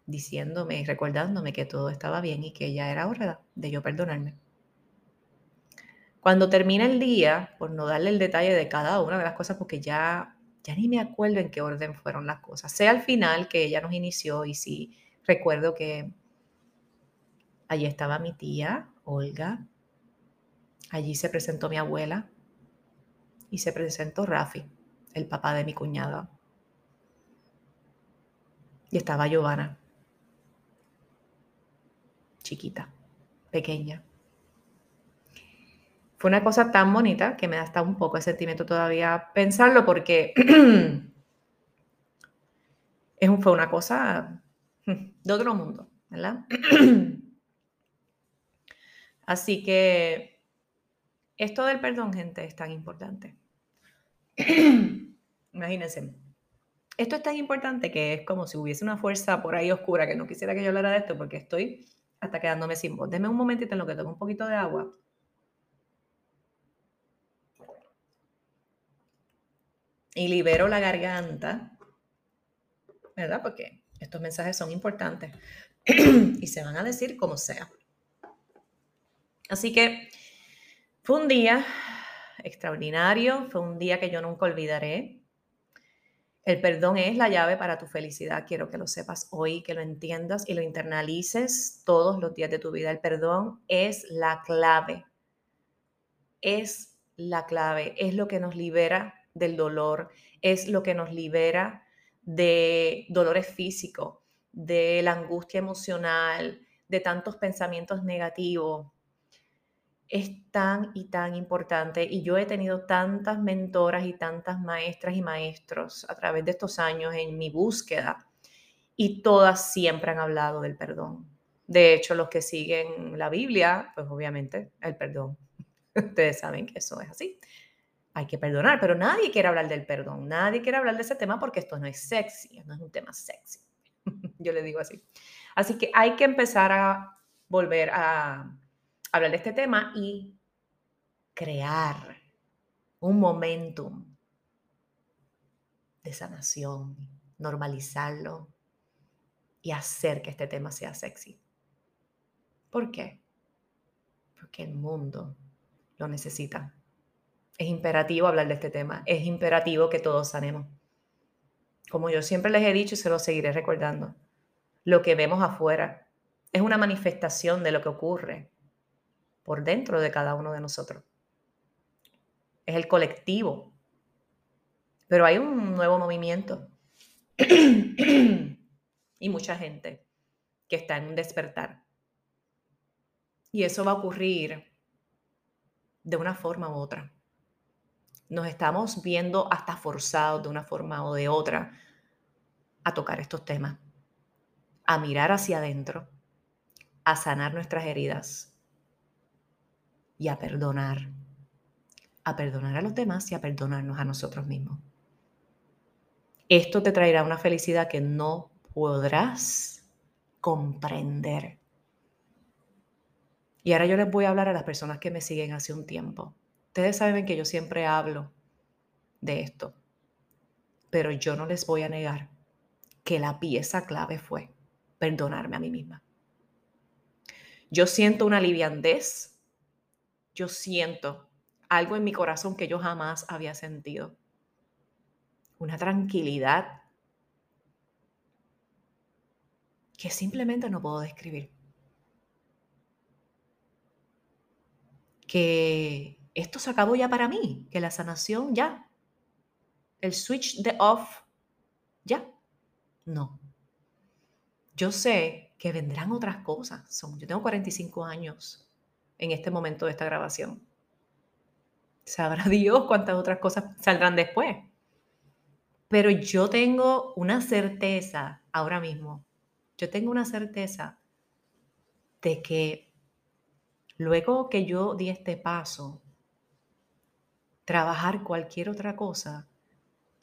diciéndome 0.07 0.81
y 0.81 0.85
recordándome 0.85 1.53
que 1.53 1.65
todo 1.65 1.91
estaba 1.91 2.21
bien 2.21 2.45
y 2.45 2.53
que 2.53 2.73
ya 2.73 2.91
era 2.91 3.09
hora 3.09 3.41
de 3.55 3.71
yo 3.71 3.83
perdonarme. 3.83 4.35
Cuando 6.21 6.49
termina 6.49 6.87
el 6.87 6.99
día, 6.99 7.55
por 7.59 7.71
no 7.71 7.87
darle 7.87 8.11
el 8.11 8.19
detalle 8.19 8.53
de 8.53 8.69
cada 8.69 9.01
una 9.01 9.19
de 9.19 9.25
las 9.25 9.35
cosas, 9.35 9.57
porque 9.57 9.81
ya, 9.81 10.36
ya 10.67 10.75
ni 10.75 10.89
me 10.89 10.99
acuerdo 10.99 11.39
en 11.39 11.51
qué 11.51 11.61
orden 11.61 11.95
fueron 11.95 12.27
las 12.27 12.41
cosas, 12.41 12.73
sé 12.73 12.89
al 12.89 13.01
final 13.01 13.47
que 13.47 13.65
ella 13.65 13.81
nos 13.81 13.93
inició 13.93 14.45
y 14.45 14.55
sí 14.55 14.99
recuerdo 15.25 15.75
que 15.75 16.11
allí 17.69 17.87
estaba 17.87 18.19
mi 18.19 18.33
tía, 18.33 18.89
Olga, 19.05 19.65
allí 20.91 21.15
se 21.15 21.29
presentó 21.29 21.69
mi 21.69 21.77
abuela 21.77 22.29
y 23.49 23.59
se 23.59 23.73
presentó 23.73 24.27
Rafi, 24.27 24.65
el 25.15 25.27
papá 25.27 25.55
de 25.55 25.65
mi 25.65 25.73
cuñada. 25.73 26.31
Y 28.91 28.97
estaba 28.97 29.29
Giovanna, 29.29 29.79
chiquita, 32.43 32.93
pequeña. 33.53 34.06
Fue 36.27 36.31
una 36.31 36.43
cosa 36.43 36.73
tan 36.73 36.93
bonita 36.93 37.37
que 37.37 37.47
me 37.47 37.55
da 37.55 37.63
hasta 37.63 37.83
un 37.83 37.95
poco 37.95 38.17
de 38.17 38.23
sentimiento 38.23 38.67
todavía 38.67 39.31
pensarlo 39.33 39.85
porque 39.87 40.35
es 43.21 43.31
fue 43.41 43.53
una 43.53 43.71
cosa 43.71 44.43
de 44.85 45.33
otro 45.33 45.55
mundo, 45.55 45.89
¿verdad? 46.11 46.45
Así 49.25 49.63
que 49.63 50.43
esto 51.37 51.65
del 51.65 51.79
perdón, 51.79 52.13
gente, 52.13 52.45
es 52.45 52.57
tan 52.57 52.73
importante. 52.73 53.37
Imagínense. 55.53 56.13
Esto 56.97 57.15
es 57.15 57.23
tan 57.23 57.37
importante 57.37 57.93
que 57.93 58.15
es 58.15 58.27
como 58.27 58.49
si 58.49 58.57
hubiese 58.59 58.83
una 58.83 58.97
fuerza 58.97 59.45
por 59.45 59.55
ahí 59.55 59.71
oscura 59.71 60.09
que 60.09 60.17
no 60.17 60.27
quisiera 60.27 60.57
que 60.57 60.63
yo 60.65 60.71
hablara 60.71 60.91
de 60.91 60.97
esto 60.97 61.17
porque 61.17 61.37
estoy 61.37 61.87
hasta 62.19 62.41
quedándome 62.41 62.75
sin 62.75 62.97
voz. 62.97 63.11
Deme 63.11 63.29
un 63.29 63.37
momentito 63.37 63.77
en 63.77 63.79
lo 63.79 63.87
que 63.87 63.95
tomo 63.95 64.11
un 64.11 64.19
poquito 64.19 64.45
de 64.49 64.57
agua. 64.57 64.93
Y 70.17 70.29
libero 70.29 70.67
la 70.67 70.81
garganta, 70.81 71.79
¿verdad? 73.15 73.43
Porque 73.43 73.83
estos 74.01 74.21
mensajes 74.21 74.57
son 74.57 74.73
importantes 74.73 75.33
y 75.85 76.47
se 76.47 76.65
van 76.65 76.77
a 76.77 76.83
decir 76.83 77.17
como 77.17 77.37
sea. 77.37 77.71
Así 79.49 79.73
que 79.73 80.09
fue 81.03 81.21
un 81.21 81.29
día 81.29 81.65
extraordinario, 82.43 83.49
fue 83.51 83.61
un 83.61 83.79
día 83.79 84.01
que 84.01 84.11
yo 84.11 84.21
nunca 84.23 84.47
olvidaré. 84.47 85.21
El 86.45 86.61
perdón 86.61 86.97
es 86.97 87.17
la 87.17 87.29
llave 87.29 87.57
para 87.57 87.79
tu 87.79 87.87
felicidad. 87.87 88.45
Quiero 88.47 88.71
que 88.71 88.79
lo 88.79 88.87
sepas 88.87 89.29
hoy, 89.31 89.63
que 89.63 89.75
lo 89.75 89.83
entiendas 89.83 90.49
y 90.49 90.55
lo 90.55 90.63
internalices 90.63 91.83
todos 91.85 92.19
los 92.21 92.35
días 92.35 92.51
de 92.51 92.59
tu 92.59 92.71
vida. 92.71 92.91
El 92.91 93.01
perdón 93.01 93.61
es 93.69 94.07
la 94.11 94.43
clave. 94.45 95.05
Es 96.41 96.97
la 97.17 97.47
clave. 97.47 97.95
Es 97.99 98.15
lo 98.15 98.29
que 98.29 98.41
nos 98.41 98.55
libera 98.57 99.15
del 99.37 99.57
dolor, 99.57 100.09
es 100.41 100.69
lo 100.69 100.83
que 100.83 100.95
nos 100.95 101.13
libera 101.13 101.85
de 102.23 103.07
dolores 103.09 103.47
físicos, 103.47 104.19
de 104.53 105.03
la 105.03 105.13
angustia 105.13 105.59
emocional, 105.59 106.61
de 106.89 107.01
tantos 107.01 107.37
pensamientos 107.37 108.03
negativos. 108.03 108.89
Es 110.09 110.51
tan 110.51 110.93
y 110.95 111.09
tan 111.11 111.35
importante 111.35 112.05
y 112.05 112.23
yo 112.23 112.39
he 112.39 112.47
tenido 112.47 112.87
tantas 112.87 113.41
mentoras 113.41 114.05
y 114.07 114.15
tantas 114.15 114.61
maestras 114.61 115.17
y 115.17 115.23
maestros 115.23 116.07
a 116.09 116.15
través 116.15 116.45
de 116.45 116.53
estos 116.53 116.79
años 116.79 117.13
en 117.15 117.37
mi 117.37 117.51
búsqueda 117.51 118.27
y 118.95 119.21
todas 119.21 119.73
siempre 119.73 120.13
han 120.13 120.21
hablado 120.21 120.61
del 120.61 120.77
perdón. 120.77 121.29
De 121.67 121.93
hecho, 121.95 122.15
los 122.15 122.29
que 122.29 122.41
siguen 122.41 123.19
la 123.19 123.29
Biblia, 123.29 123.91
pues 123.95 124.07
obviamente 124.09 124.71
el 124.81 124.97
perdón. 124.97 125.37
Ustedes 125.95 126.39
saben 126.39 126.67
que 126.67 126.79
eso 126.79 127.01
es 127.01 127.11
así 127.11 127.41
hay 128.17 128.27
que 128.27 128.39
perdonar, 128.39 128.81
pero 128.81 128.95
nadie 128.95 129.31
quiere 129.31 129.47
hablar 129.47 129.69
del 129.69 129.85
perdón, 129.85 130.27
nadie 130.27 130.63
quiere 130.63 130.79
hablar 130.79 130.97
de 130.97 131.03
ese 131.03 131.17
tema 131.17 131.39
porque 131.39 131.61
esto 131.61 131.79
no 131.79 131.87
es 131.87 132.01
sexy, 132.01 132.63
no 132.65 132.73
es 132.73 132.81
un 132.81 132.91
tema 132.91 133.13
sexy. 133.13 133.61
Yo 134.39 134.55
le 134.55 134.63
digo 134.63 134.81
así. 134.81 135.05
Así 135.55 135.77
que 135.77 135.91
hay 135.93 136.17
que 136.17 136.25
empezar 136.25 136.73
a 136.73 137.19
volver 137.47 137.91
a 137.93 138.57
hablar 139.13 139.31
de 139.31 139.37
este 139.37 139.53
tema 139.53 139.93
y 139.95 140.35
crear 141.35 142.17
un 143.01 143.21
momentum 143.21 144.17
de 146.03 146.13
sanación, 146.15 146.97
normalizarlo 147.37 148.49
y 149.61 149.73
hacer 149.73 150.23
que 150.23 150.31
este 150.31 150.47
tema 150.47 150.71
sea 150.71 150.95
sexy. 150.95 151.39
¿Por 152.71 152.91
qué? 152.91 153.21
Porque 154.41 154.63
el 154.63 154.75
mundo 154.75 155.37
lo 155.99 156.09
necesita. 156.09 156.76
Es 157.59 157.69
imperativo 157.69 158.27
hablar 158.27 158.49
de 158.49 158.55
este 158.55 158.71
tema. 158.71 159.03
Es 159.07 159.25
imperativo 159.25 159.89
que 159.89 159.99
todos 159.99 160.29
sanemos. 160.29 160.67
Como 161.91 162.11
yo 162.11 162.21
siempre 162.21 162.51
les 162.51 162.63
he 162.63 162.73
dicho 162.73 162.95
y 162.95 162.99
se 162.99 163.09
lo 163.09 163.19
seguiré 163.19 163.53
recordando, 163.53 164.15
lo 164.85 165.03
que 165.03 165.15
vemos 165.15 165.43
afuera 165.43 166.09
es 166.53 166.61
una 166.61 166.77
manifestación 166.77 167.63
de 167.63 167.73
lo 167.73 167.81
que 167.81 167.89
ocurre 167.89 168.51
por 169.43 169.65
dentro 169.65 170.01
de 170.01 170.11
cada 170.11 170.35
uno 170.35 170.53
de 170.53 170.61
nosotros. 170.61 171.03
Es 172.67 172.75
el 172.75 172.89
colectivo. 172.89 173.73
Pero 175.09 175.25
hay 175.25 175.39
un 175.39 175.75
nuevo 175.75 175.99
movimiento 175.99 176.69
y 177.39 179.29
mucha 179.29 179.57
gente 179.57 180.05
que 180.69 180.77
está 180.77 180.97
en 180.99 181.09
un 181.09 181.15
despertar. 181.15 181.85
Y 183.53 183.63
eso 183.63 183.85
va 183.85 183.93
a 183.93 183.95
ocurrir 183.95 184.65
de 186.03 186.17
una 186.17 186.35
forma 186.35 186.69
u 186.69 186.75
otra 186.75 187.16
nos 188.29 188.47
estamos 188.47 189.03
viendo 189.03 189.53
hasta 189.53 189.77
forzados 189.77 190.43
de 190.43 190.49
una 190.49 190.65
forma 190.65 191.05
o 191.05 191.15
de 191.15 191.29
otra 191.29 191.73
a 192.85 192.95
tocar 192.95 193.21
estos 193.21 193.45
temas, 193.45 193.79
a 194.85 194.99
mirar 194.99 195.33
hacia 195.33 195.59
adentro, 195.59 196.09
a 197.05 197.17
sanar 197.17 197.55
nuestras 197.55 197.85
heridas 197.87 198.53
y 200.19 200.29
a 200.29 200.39
perdonar, 200.39 201.11
a 202.25 202.37
perdonar 202.37 202.77
a 202.77 202.83
los 202.83 202.95
demás 202.95 203.31
y 203.31 203.35
a 203.35 203.41
perdonarnos 203.41 203.99
a 203.99 204.05
nosotros 204.05 204.47
mismos. 204.47 204.79
Esto 206.49 206.83
te 206.83 206.93
traerá 206.93 207.25
una 207.25 207.39
felicidad 207.39 207.89
que 207.89 208.01
no 208.01 208.51
podrás 208.73 209.85
comprender. 210.41 211.59
Y 213.65 213.73
ahora 213.73 213.87
yo 213.87 213.97
les 213.97 214.09
voy 214.09 214.27
a 214.27 214.29
hablar 214.29 214.49
a 214.49 214.53
las 214.53 214.63
personas 214.63 214.99
que 214.99 215.11
me 215.11 215.21
siguen 215.21 215.53
hace 215.53 215.73
un 215.73 215.87
tiempo. 215.87 216.35
Ustedes 216.77 216.99
saben 216.99 217.25
que 217.25 217.39
yo 217.39 217.47
siempre 217.47 217.87
hablo 217.87 218.31
de 219.23 219.41
esto, 219.41 219.73
pero 220.91 221.11
yo 221.11 221.35
no 221.35 221.47
les 221.47 221.65
voy 221.65 221.85
a 221.85 221.89
negar 221.89 222.29
que 223.03 223.19
la 223.19 223.41
pieza 223.41 223.87
clave 223.87 224.19
fue 224.19 224.55
perdonarme 224.99 225.57
a 225.57 225.59
mí 225.59 225.71
misma. 225.71 226.03
Yo 227.71 227.87
siento 227.87 228.27
una 228.27 228.43
liviandez, 228.43 229.41
yo 230.35 230.49
siento 230.49 231.31
algo 231.71 231.97
en 231.97 232.05
mi 232.05 232.13
corazón 232.13 232.57
que 232.57 232.69
yo 232.69 232.79
jamás 232.79 233.25
había 233.31 233.55
sentido, 233.55 234.15
una 235.57 235.79
tranquilidad 235.79 236.83
que 239.97 240.11
simplemente 240.11 240.69
no 240.69 240.83
puedo 240.83 241.01
describir. 241.01 241.51
Que 245.27 246.16
esto 246.37 246.59
se 246.59 246.69
acabó 246.71 246.95
ya 246.95 247.09
para 247.09 247.29
mí, 247.29 247.67
que 247.71 247.81
la 247.81 247.91
sanación 247.91 248.55
ya, 248.55 248.87
el 250.03 250.13
switch 250.13 250.63
de 250.63 250.77
off 250.79 251.23
Ya, 252.05 252.31
no. 253.07 253.41
Yo 254.77 254.93
sé 254.93 255.55
que 255.59 255.73
vendrán 255.73 256.13
otras 256.13 256.37
cosas. 256.45 256.95
Son, 256.95 257.19
yo 257.19 257.27
tengo 257.27 257.41
45 257.41 258.05
años 258.05 258.69
en 259.17 259.33
este 259.33 259.51
momento 259.51 259.87
de 259.87 259.93
esta 259.93 260.05
grabación. 260.05 260.63
Sabrá 262.05 262.45
Dios 262.51 262.85
cuántas 262.85 263.17
otras 263.17 263.39
cosas 263.39 263.65
saldrán 263.81 264.15
después. 264.15 264.59
Pero 265.89 266.11
yo 266.11 266.51
tengo 266.51 267.15
una 267.15 267.41
certeza 267.41 268.43
ahora 268.53 268.79
mismo. 268.79 269.25
Yo 269.79 269.89
tengo 269.89 270.11
una 270.11 270.27
certeza 270.27 270.99
de 272.21 272.43
que 272.43 272.93
luego 273.97 274.51
que 274.51 274.67
yo 274.67 274.95
di 274.95 275.09
este 275.09 275.37
paso, 275.37 276.03
trabajar 277.67 278.23
cualquier 278.23 278.71
otra 278.71 278.97
cosa 278.97 279.47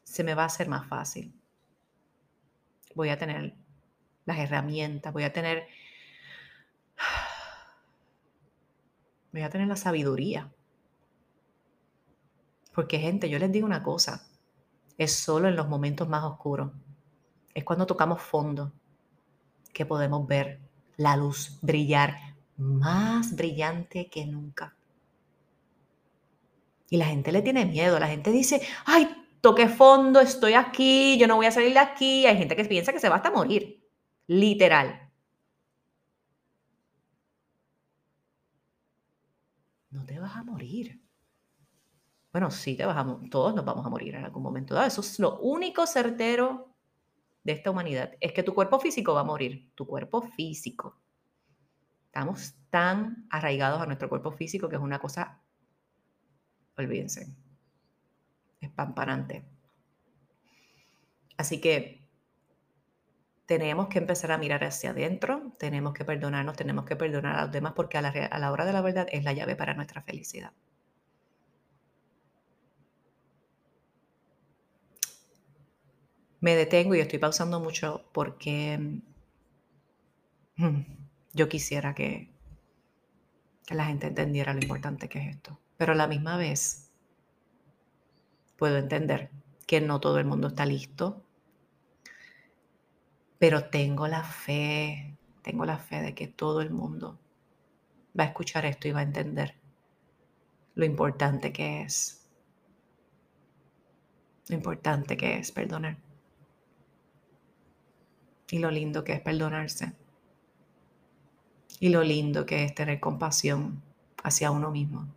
se 0.04 0.24
me 0.24 0.34
va 0.34 0.44
a 0.44 0.48
hacer 0.48 0.68
más 0.68 0.88
fácil. 0.88 1.40
Voy 2.96 3.10
a 3.10 3.18
tener 3.18 3.54
las 4.26 4.40
herramientas, 4.40 5.14
voy 5.14 5.24
a 5.24 5.34
tener 5.34 5.68
voy 9.32 9.42
a 9.42 9.50
tener 9.50 9.68
la 9.68 9.76
sabiduría. 9.76 10.52
Porque 12.74 12.98
gente, 12.98 13.30
yo 13.30 13.38
les 13.38 13.52
digo 13.52 13.68
una 13.68 13.84
cosa, 13.84 14.26
es 14.98 15.14
solo 15.14 15.48
en 15.48 15.56
los 15.56 15.68
momentos 15.68 16.08
más 16.08 16.24
oscuros, 16.24 16.72
es 17.54 17.64
cuando 17.64 17.86
tocamos 17.86 18.22
fondo 18.22 18.72
que 19.74 19.86
podemos 19.86 20.28
ver 20.28 20.60
la 20.98 21.18
luz 21.18 21.60
brillar 21.62 22.16
más 22.58 23.36
brillante 23.36 24.10
que 24.10 24.26
nunca. 24.26 24.76
Y 26.90 26.98
la 26.98 27.06
gente 27.06 27.32
le 27.32 27.42
tiene 27.42 27.66
miedo, 27.66 28.00
la 28.00 28.08
gente 28.08 28.32
dice, 28.32 28.62
ay, 28.86 29.08
toqué 29.42 29.68
fondo, 29.68 30.20
estoy 30.20 30.54
aquí, 30.54 31.18
yo 31.18 31.28
no 31.28 31.36
voy 31.36 31.48
a 31.48 31.52
salir 31.52 31.74
de 31.74 31.80
aquí. 31.80 32.26
Hay 32.26 32.38
gente 32.38 32.56
que 32.56 32.66
piensa 32.66 32.94
que 32.94 33.00
se 33.00 33.10
va 33.10 33.18
hasta 33.18 33.32
morir, 33.32 33.84
literal. 34.28 35.12
No 39.92 40.06
te 40.06 40.20
vas 40.20 40.36
a 40.36 40.44
morir. 40.44 41.04
Bueno, 42.32 42.50
sí 42.50 42.76
te 42.76 42.84
vas 42.86 42.98
a 42.98 43.20
todos 43.30 43.54
nos 43.54 43.64
vamos 43.64 43.86
a 43.86 43.90
morir 43.90 44.16
en 44.16 44.26
algún 44.26 44.42
momento. 44.42 44.82
Eso 44.82 45.02
es 45.02 45.20
lo 45.20 45.40
único 45.40 45.86
certero 45.86 46.74
de 47.44 47.52
esta 47.52 47.70
humanidad. 47.70 48.14
Es 48.20 48.34
que 48.34 48.42
tu 48.42 48.56
cuerpo 48.56 48.80
físico 48.80 49.14
va 49.14 49.22
a 49.22 49.26
morir, 49.26 49.72
tu 49.76 49.86
cuerpo 49.86 50.22
físico. 50.22 51.00
Estamos 52.06 52.56
tan 52.72 53.28
arraigados 53.30 53.82
a 53.82 53.86
nuestro 53.86 54.10
cuerpo 54.10 54.32
físico 54.32 54.68
que 54.68 54.78
es 54.78 54.82
una 54.82 54.98
cosa, 54.98 55.43
olvídense, 56.78 57.28
espamparante. 58.62 59.44
Así 61.38 61.60
que 61.60 62.04
tenemos 63.46 63.88
que 63.88 64.00
empezar 64.00 64.32
a 64.32 64.38
mirar 64.38 64.64
hacia 64.64 64.92
adentro, 64.92 65.54
tenemos 65.60 65.94
que 65.94 66.06
perdonarnos, 66.06 66.56
tenemos 66.56 66.86
que 66.86 66.96
perdonar 66.96 67.36
a 67.36 67.44
los 67.44 67.52
demás 67.52 67.74
porque 67.74 67.98
a 67.98 68.02
la, 68.02 68.10
a 68.10 68.40
la 68.40 68.52
hora 68.52 68.66
de 68.66 68.74
la 68.74 68.82
verdad 68.82 69.08
es 69.12 69.24
la 69.24 69.34
llave 69.34 69.56
para 69.56 69.74
nuestra 69.74 70.02
felicidad. 70.02 70.54
Me 76.40 76.56
detengo 76.56 76.94
y 76.96 77.00
estoy 77.00 77.20
pausando 77.20 77.60
mucho 77.60 78.10
porque 78.12 78.78
mm, 80.58 80.80
yo 81.34 81.48
quisiera 81.50 81.94
que, 81.96 82.30
que 83.66 83.76
la 83.76 83.86
gente 83.86 84.08
entendiera 84.08 84.54
lo 84.54 84.62
importante 84.62 85.08
que 85.08 85.20
es 85.20 85.36
esto. 85.36 85.60
Pero 85.78 85.94
a 85.94 85.96
la 85.96 86.08
misma 86.08 86.38
vez, 86.38 86.92
puedo 88.58 88.78
entender 88.78 89.30
que 89.68 89.82
no 89.82 90.00
todo 90.00 90.20
el 90.20 90.26
mundo 90.26 90.50
está 90.50 90.66
listo, 90.66 91.24
pero 93.40 93.70
tengo 93.70 94.08
la 94.08 94.24
fe, 94.24 95.18
tengo 95.42 95.66
la 95.66 95.78
fe 95.78 96.02
de 96.02 96.16
que 96.16 96.28
todo 96.28 96.62
el 96.62 96.70
mundo 96.70 97.20
va 98.18 98.24
a 98.24 98.28
escuchar 98.28 98.66
esto 98.66 98.88
y 98.88 98.92
va 98.92 99.02
a 99.02 99.04
entender 99.04 99.56
lo 100.76 100.86
importante 100.86 101.52
que 101.52 101.82
es, 101.82 102.26
lo 104.48 104.56
importante 104.56 105.18
que 105.18 105.38
es 105.38 105.52
perdonar. 105.52 105.98
Y 108.50 108.60
lo 108.60 108.70
lindo 108.70 109.04
que 109.04 109.14
es 109.14 109.22
perdonarse. 109.22 109.94
Y 111.80 111.90
lo 111.90 112.04
lindo 112.04 112.46
que 112.46 112.64
es 112.64 112.76
tener 112.76 113.00
compasión 113.00 113.82
hacia 114.24 114.52
uno 114.52 114.70
mismo. 114.72 115.08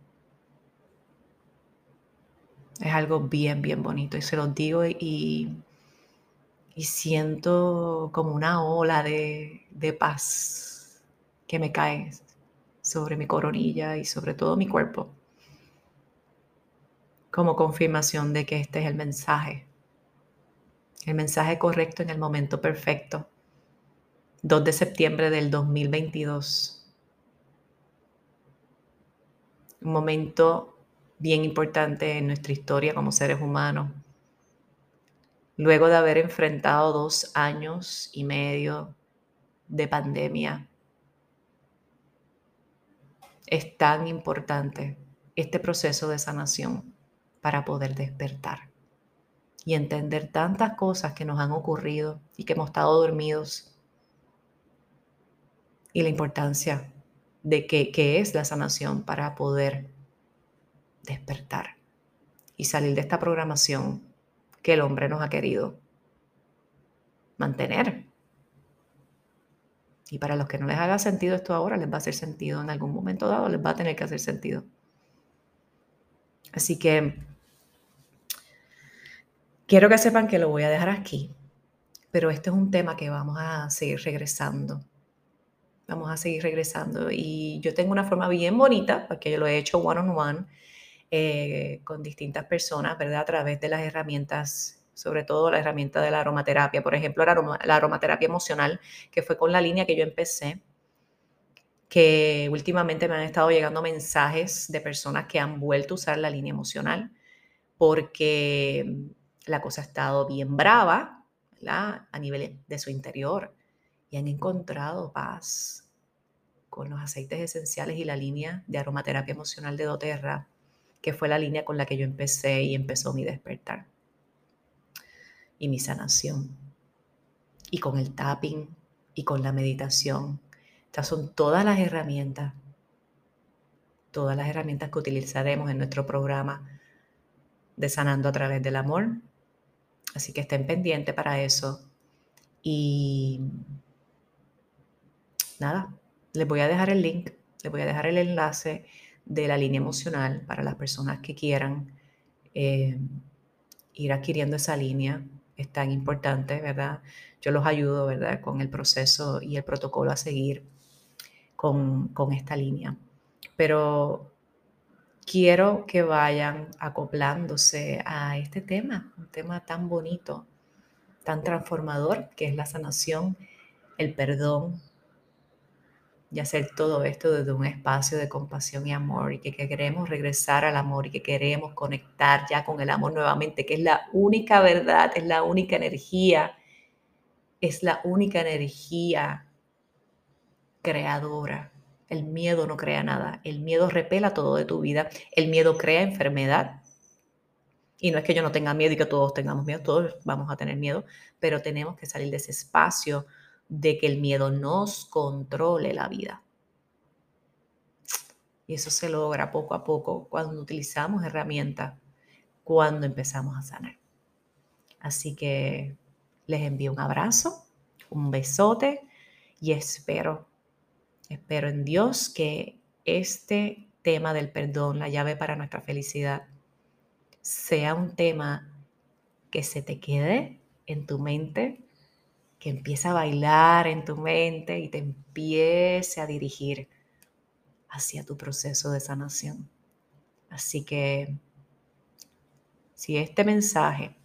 Es 2.79 2.93
algo 2.93 3.21
bien, 3.21 3.61
bien 3.61 3.81
bonito 3.81 4.17
y 4.17 4.21
se 4.21 4.35
los 4.35 4.53
digo 4.53 4.85
y, 4.85 5.49
y 6.75 6.83
siento 6.83 8.11
como 8.13 8.33
una 8.33 8.63
ola 8.63 9.01
de, 9.01 9.65
de 9.71 9.93
paz 9.93 11.01
que 11.47 11.57
me 11.59 11.71
cae 11.71 12.11
sobre 12.81 13.17
mi 13.17 13.25
coronilla 13.25 13.97
y 13.97 14.05
sobre 14.05 14.33
todo 14.35 14.55
mi 14.55 14.67
cuerpo, 14.67 15.09
como 17.31 17.55
confirmación 17.55 18.33
de 18.33 18.45
que 18.45 18.59
este 18.59 18.79
es 18.79 18.85
el 18.85 18.95
mensaje, 18.95 19.65
el 21.05 21.15
mensaje 21.15 21.57
correcto 21.57 22.03
en 22.03 22.11
el 22.11 22.19
momento 22.19 22.61
perfecto, 22.61 23.27
2 24.43 24.63
de 24.63 24.73
septiembre 24.73 25.29
del 25.29 25.49
2022. 25.49 26.85
Un 29.81 29.91
momento 29.91 30.76
bien 31.19 31.43
importante 31.43 32.17
en 32.17 32.27
nuestra 32.27 32.53
historia 32.53 32.93
como 32.93 33.11
seres 33.11 33.41
humanos. 33.41 33.91
Luego 35.55 35.87
de 35.87 35.95
haber 35.95 36.17
enfrentado 36.17 36.93
dos 36.93 37.31
años 37.33 38.09
y 38.13 38.23
medio 38.23 38.95
de 39.67 39.87
pandemia, 39.87 40.67
es 43.47 43.77
tan 43.77 44.07
importante 44.07 44.97
este 45.35 45.59
proceso 45.59 46.07
de 46.09 46.19
sanación 46.19 46.93
para 47.41 47.65
poder 47.65 47.95
despertar 47.95 48.69
y 49.65 49.73
entender 49.73 50.31
tantas 50.31 50.75
cosas 50.75 51.13
que 51.13 51.25
nos 51.25 51.39
han 51.39 51.51
ocurrido 51.51 52.19
y 52.35 52.43
que 52.43 52.53
hemos 52.53 52.67
estado 52.67 53.01
dormidos 53.01 53.73
y 55.93 56.03
la 56.03 56.09
importancia 56.09 56.93
de 57.43 57.65
que, 57.65 58.19
es 58.19 58.35
la 58.35 58.45
sanación 58.45 59.03
para 59.03 59.35
poder 59.35 59.89
despertar 61.07 61.77
y 62.55 62.65
salir 62.65 62.93
de 62.93 63.01
esta 63.01 63.19
programación 63.19 64.03
que 64.61 64.73
el 64.73 64.81
hombre 64.81 65.09
nos 65.09 65.21
ha 65.21 65.29
querido 65.29 65.79
mantener. 67.37 68.05
Y 70.09 70.19
para 70.19 70.35
los 70.35 70.47
que 70.47 70.57
no 70.57 70.67
les 70.67 70.77
haga 70.77 70.99
sentido 70.99 71.35
esto 71.35 71.53
ahora, 71.53 71.77
les 71.77 71.89
va 71.89 71.95
a 71.95 71.97
hacer 71.97 72.13
sentido 72.13 72.61
en 72.61 72.69
algún 72.69 72.93
momento 72.93 73.27
dado, 73.27 73.49
les 73.49 73.63
va 73.63 73.71
a 73.71 73.75
tener 73.75 73.95
que 73.95 74.03
hacer 74.03 74.19
sentido. 74.19 74.63
Así 76.53 76.77
que 76.77 77.19
quiero 79.65 79.89
que 79.89 79.97
sepan 79.97 80.27
que 80.27 80.39
lo 80.39 80.49
voy 80.49 80.63
a 80.63 80.69
dejar 80.69 80.89
aquí, 80.89 81.33
pero 82.11 82.29
este 82.29 82.49
es 82.49 82.55
un 82.55 82.71
tema 82.71 82.95
que 82.95 83.09
vamos 83.09 83.37
a 83.39 83.69
seguir 83.69 83.99
regresando 84.03 84.81
vamos 85.87 86.11
a 86.11 86.17
seguir 86.17 86.43
regresando. 86.43 87.09
Y 87.11 87.59
yo 87.61 87.73
tengo 87.73 87.91
una 87.91 88.03
forma 88.03 88.27
bien 88.27 88.57
bonita, 88.57 89.07
porque 89.07 89.31
yo 89.31 89.37
lo 89.37 89.47
he 89.47 89.57
hecho 89.57 89.79
one 89.79 89.99
on 89.99 90.09
one 90.09 90.45
eh, 91.11 91.81
con 91.83 92.03
distintas 92.03 92.45
personas, 92.45 92.97
¿verdad? 92.97 93.21
A 93.21 93.25
través 93.25 93.59
de 93.59 93.69
las 93.69 93.81
herramientas, 93.81 94.83
sobre 94.93 95.23
todo 95.23 95.51
la 95.51 95.59
herramienta 95.59 96.01
de 96.01 96.11
la 96.11 96.21
aromaterapia. 96.21 96.83
Por 96.83 96.95
ejemplo, 96.95 97.25
la, 97.25 97.59
la 97.65 97.75
aromaterapia 97.75 98.27
emocional, 98.27 98.79
que 99.11 99.21
fue 99.21 99.37
con 99.37 99.51
la 99.51 99.61
línea 99.61 99.85
que 99.85 99.95
yo 99.95 100.03
empecé, 100.03 100.61
que 101.89 102.49
últimamente 102.51 103.07
me 103.07 103.15
han 103.15 103.23
estado 103.23 103.49
llegando 103.49 103.81
mensajes 103.81 104.71
de 104.71 104.81
personas 104.81 105.27
que 105.27 105.39
han 105.39 105.59
vuelto 105.59 105.93
a 105.93 105.95
usar 105.95 106.17
la 106.17 106.29
línea 106.29 106.51
emocional 106.51 107.11
porque 107.77 109.07
la 109.45 109.61
cosa 109.61 109.81
ha 109.81 109.85
estado 109.85 110.27
bien 110.27 110.57
brava 110.57 111.25
¿verdad? 111.53 112.07
a 112.11 112.19
nivel 112.19 112.59
de 112.67 112.79
su 112.79 112.89
interior 112.89 113.55
y 114.09 114.17
han 114.17 114.27
encontrado 114.27 115.11
paz 115.13 115.89
con 116.69 116.89
los 116.89 116.99
aceites 116.99 117.39
esenciales 117.39 117.97
y 117.97 118.03
la 118.03 118.15
línea 118.15 118.63
de 118.67 118.77
aromaterapia 118.77 119.33
emocional 119.33 119.77
de 119.77 119.85
doTERRA, 119.85 120.47
que 121.07 121.13
fue 121.13 121.29
la 121.29 121.39
línea 121.39 121.63
con 121.63 121.77
la 121.77 121.85
que 121.85 121.95
yo 121.95 122.03
empecé 122.03 122.63
y 122.63 122.75
empezó 122.75 123.13
mi 123.13 123.23
despertar 123.23 123.85
y 125.57 125.69
mi 125.69 125.79
sanación. 125.79 126.49
Y 127.71 127.77
con 127.77 127.97
el 127.97 128.13
tapping 128.13 128.67
y 129.15 129.23
con 129.23 129.41
la 129.41 129.53
meditación. 129.53 130.41
Estas 130.87 131.07
son 131.07 131.33
todas 131.33 131.63
las 131.63 131.79
herramientas, 131.79 132.53
todas 134.11 134.35
las 134.35 134.49
herramientas 134.49 134.91
que 134.91 134.99
utilizaremos 134.99 135.71
en 135.71 135.77
nuestro 135.77 136.05
programa 136.05 136.77
de 137.77 137.87
Sanando 137.87 138.27
a 138.27 138.33
través 138.33 138.61
del 138.61 138.75
Amor. 138.75 139.07
Así 140.13 140.33
que 140.33 140.41
estén 140.41 140.67
pendientes 140.67 141.15
para 141.15 141.41
eso. 141.41 141.87
Y 142.61 143.39
nada, 145.57 145.95
les 146.33 146.45
voy 146.45 146.59
a 146.59 146.67
dejar 146.67 146.89
el 146.89 147.01
link, 147.01 147.29
les 147.63 147.71
voy 147.71 147.79
a 147.79 147.85
dejar 147.85 148.07
el 148.07 148.17
enlace 148.17 148.85
de 149.27 149.47
la 149.47 149.57
línea 149.57 149.79
emocional 149.79 150.41
para 150.41 150.63
las 150.63 150.75
personas 150.75 151.19
que 151.19 151.35
quieran 151.35 151.91
eh, 152.53 152.97
ir 153.93 154.13
adquiriendo 154.13 154.55
esa 154.55 154.77
línea 154.77 155.23
es 155.55 155.69
tan 155.69 155.91
importante, 155.91 156.61
¿verdad? 156.61 157.01
Yo 157.41 157.51
los 157.51 157.65
ayudo, 157.65 158.05
¿verdad? 158.07 158.41
Con 158.41 158.61
el 158.61 158.69
proceso 158.69 159.41
y 159.41 159.57
el 159.57 159.63
protocolo 159.63 160.11
a 160.11 160.17
seguir 160.17 160.63
con, 161.55 162.09
con 162.09 162.31
esta 162.31 162.55
línea. 162.55 162.95
Pero 163.55 164.31
quiero 165.25 165.85
que 165.87 166.03
vayan 166.03 166.67
acoplándose 166.79 168.01
a 168.05 168.37
este 168.37 168.61
tema, 168.61 169.13
un 169.17 169.27
tema 169.27 169.65
tan 169.65 169.89
bonito, 169.89 170.45
tan 171.23 171.43
transformador, 171.43 172.29
que 172.35 172.45
es 172.45 172.55
la 172.55 172.65
sanación, 172.65 173.35
el 173.97 174.13
perdón, 174.13 174.81
y 176.29 176.39
hacer 176.39 176.71
todo 176.75 177.03
esto 177.03 177.31
desde 177.31 177.53
un 177.53 177.65
espacio 177.65 178.17
de 178.17 178.27
compasión 178.27 178.85
y 178.85 178.91
amor 178.91 179.33
y 179.33 179.39
que, 179.39 179.51
queremos 179.67 180.09
regresar 180.09 180.65
al 180.65 180.75
amor 180.75 181.07
y 181.07 181.11
que 181.11 181.23
queremos 181.23 181.73
conectar 181.73 182.45
ya 182.49 182.65
con 182.65 182.81
el 182.81 182.89
amor 182.89 183.13
nuevamente, 183.13 183.65
que 183.65 183.75
es 183.75 183.79
la 183.79 184.07
única 184.11 184.59
verdad, 184.61 185.11
es 185.15 185.25
la 185.25 185.43
única 185.43 185.77
energía, 185.77 186.57
es 187.61 187.81
la 187.81 188.01
única 188.03 188.41
energía 188.41 189.45
creadora. 190.81 191.71
El 192.09 192.23
miedo 192.23 192.67
no 192.67 192.77
crea 192.77 193.03
nada, 193.03 193.41
el 193.43 193.59
miedo 193.59 193.89
repela 193.89 194.33
todo 194.33 194.55
de 194.55 194.65
tu 194.65 194.81
vida, 194.81 195.09
el 195.31 195.47
miedo 195.47 195.77
crea 195.77 196.01
enfermedad. 196.01 196.81
Y 197.99 198.11
no 198.11 198.19
es 198.19 198.25
que 198.25 198.33
yo 198.33 198.41
no 198.43 198.51
tenga 198.51 198.73
miedo 198.73 198.93
y 198.93 198.97
que 198.97 199.05
todos 199.05 199.33
tengamos 199.33 199.65
miedo, 199.65 199.81
todos 199.81 200.15
vamos 200.23 200.51
a 200.51 200.57
tener 200.57 200.75
miedo, 200.75 201.05
pero 201.39 201.61
tenemos 201.61 201.97
que 201.97 202.05
salir 202.05 202.29
de 202.29 202.37
ese 202.37 202.51
espacio 202.51 203.25
de 203.69 203.97
que 203.97 204.07
el 204.07 204.19
miedo 204.19 204.51
nos 204.51 205.05
controle 205.05 205.93
la 205.93 206.07
vida. 206.07 206.43
Y 208.65 208.73
eso 208.73 208.89
se 208.89 209.09
logra 209.09 209.51
poco 209.51 209.73
a 209.73 209.83
poco 209.83 210.27
cuando 210.29 210.61
utilizamos 210.61 211.23
herramientas, 211.23 211.97
cuando 212.63 213.05
empezamos 213.05 213.57
a 213.57 213.61
sanar. 213.61 213.97
Así 214.99 215.35
que 215.35 215.95
les 216.47 216.61
envío 216.61 216.91
un 216.91 216.99
abrazo, 216.99 217.65
un 218.09 218.29
besote 218.31 219.07
y 219.59 219.71
espero, 219.71 220.47
espero 221.29 221.69
en 221.69 221.85
Dios 221.85 222.29
que 222.29 222.79
este 223.05 223.87
tema 224.01 224.33
del 224.33 224.51
perdón, 224.51 224.99
la 224.99 225.09
llave 225.09 225.35
para 225.35 225.55
nuestra 225.55 225.81
felicidad, 225.81 226.47
sea 227.41 227.95
un 227.95 228.15
tema 228.15 228.73
que 229.49 229.63
se 229.63 229.81
te 229.81 229.99
quede 229.99 230.59
en 230.85 231.05
tu 231.05 231.19
mente 231.19 231.86
que 232.59 232.69
empiece 232.69 233.07
a 233.07 233.13
bailar 233.13 233.87
en 233.87 234.03
tu 234.05 234.17
mente 234.17 234.79
y 234.79 234.89
te 234.89 234.97
empiece 234.97 236.21
a 236.21 236.27
dirigir 236.27 236.87
hacia 237.89 238.23
tu 238.23 238.37
proceso 238.37 238.91
de 238.91 238.99
sanación. 238.99 239.69
Así 240.49 240.83
que 240.83 241.37
si 242.93 243.17
este 243.17 243.43
mensaje, 243.43 244.15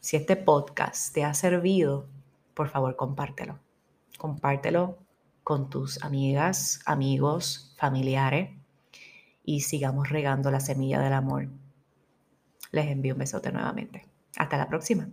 si 0.00 0.16
este 0.16 0.36
podcast 0.36 1.14
te 1.14 1.24
ha 1.24 1.34
servido, 1.34 2.08
por 2.54 2.68
favor 2.68 2.96
compártelo. 2.96 3.60
Compártelo 4.18 4.98
con 5.44 5.70
tus 5.70 6.02
amigas, 6.02 6.80
amigos, 6.84 7.74
familiares 7.78 8.50
y 9.44 9.60
sigamos 9.60 10.10
regando 10.10 10.50
la 10.50 10.60
semilla 10.60 11.00
del 11.00 11.12
amor. 11.12 11.48
Les 12.70 12.86
envío 12.88 13.14
un 13.14 13.20
besote 13.20 13.52
nuevamente. 13.52 14.06
Hasta 14.36 14.56
la 14.56 14.68
próxima. 14.68 15.08